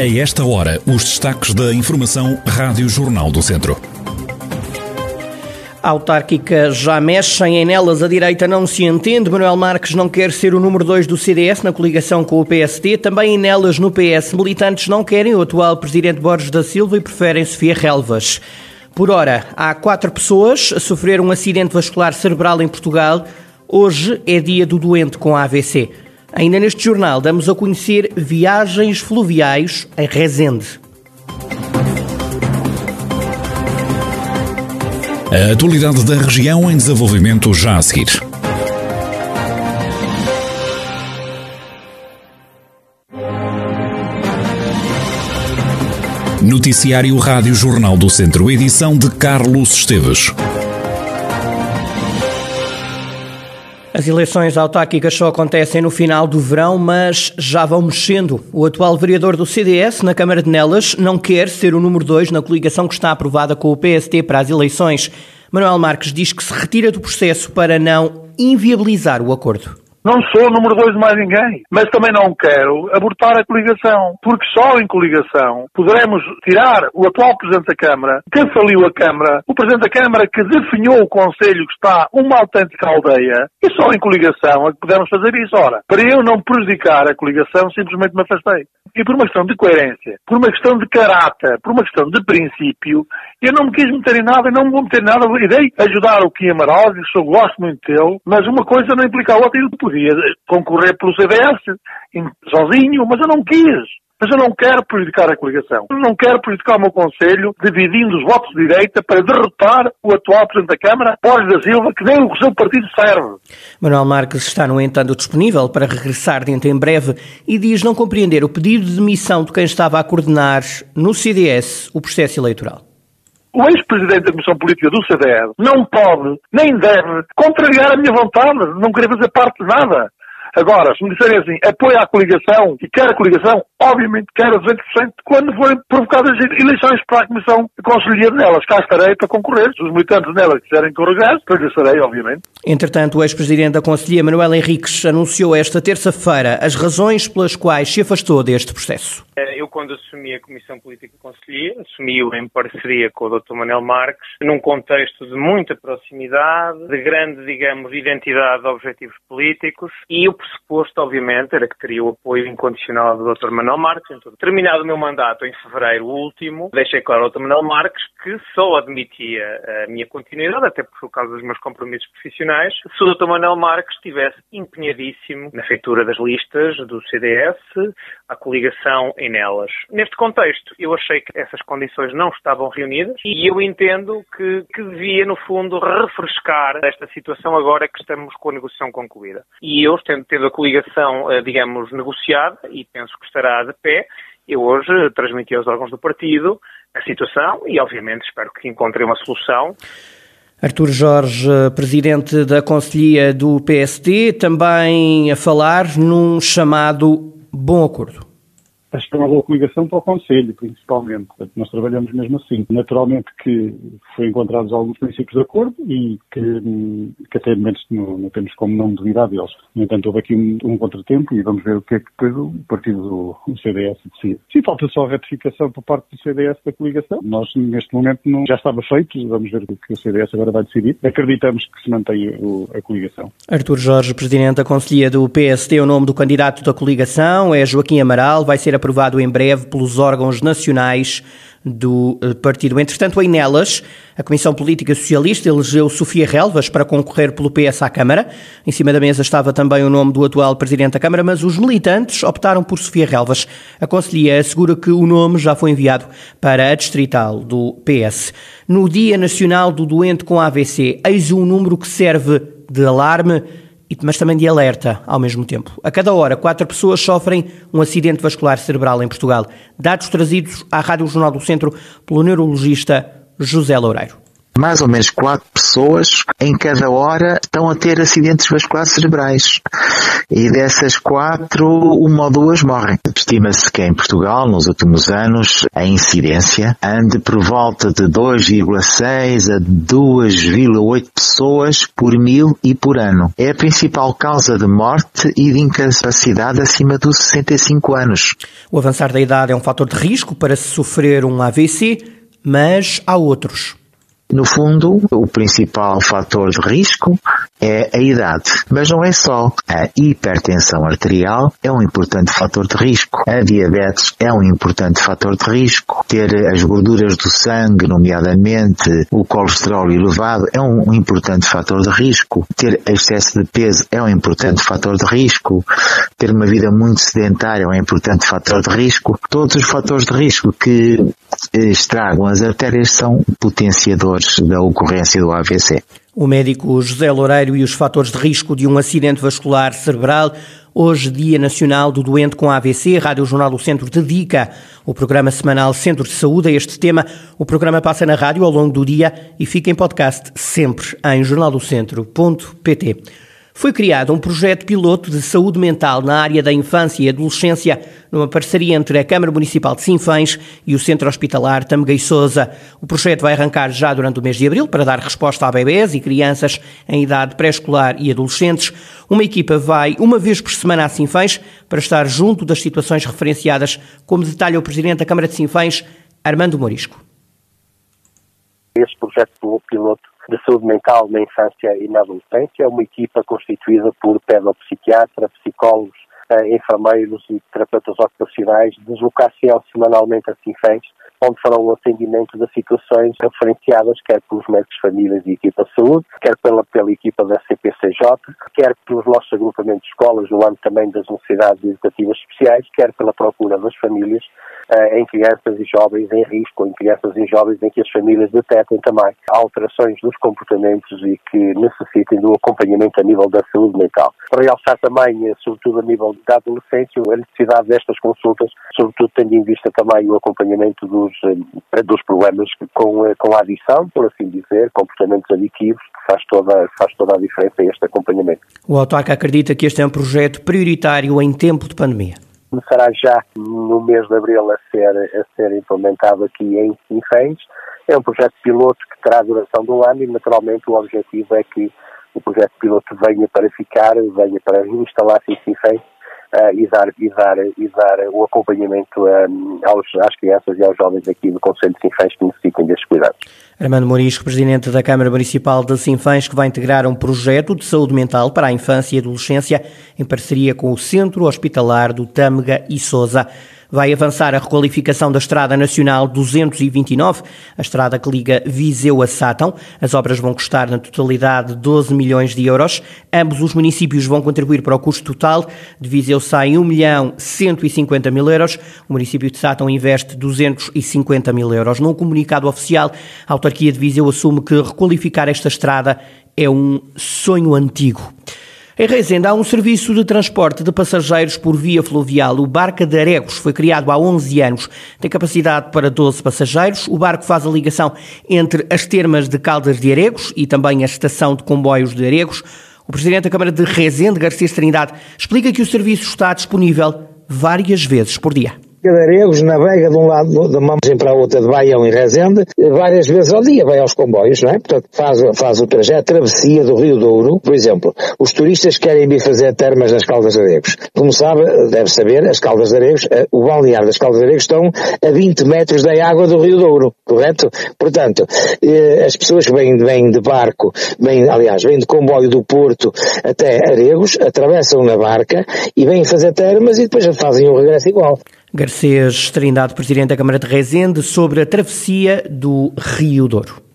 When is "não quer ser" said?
9.94-10.54, 60.96-61.74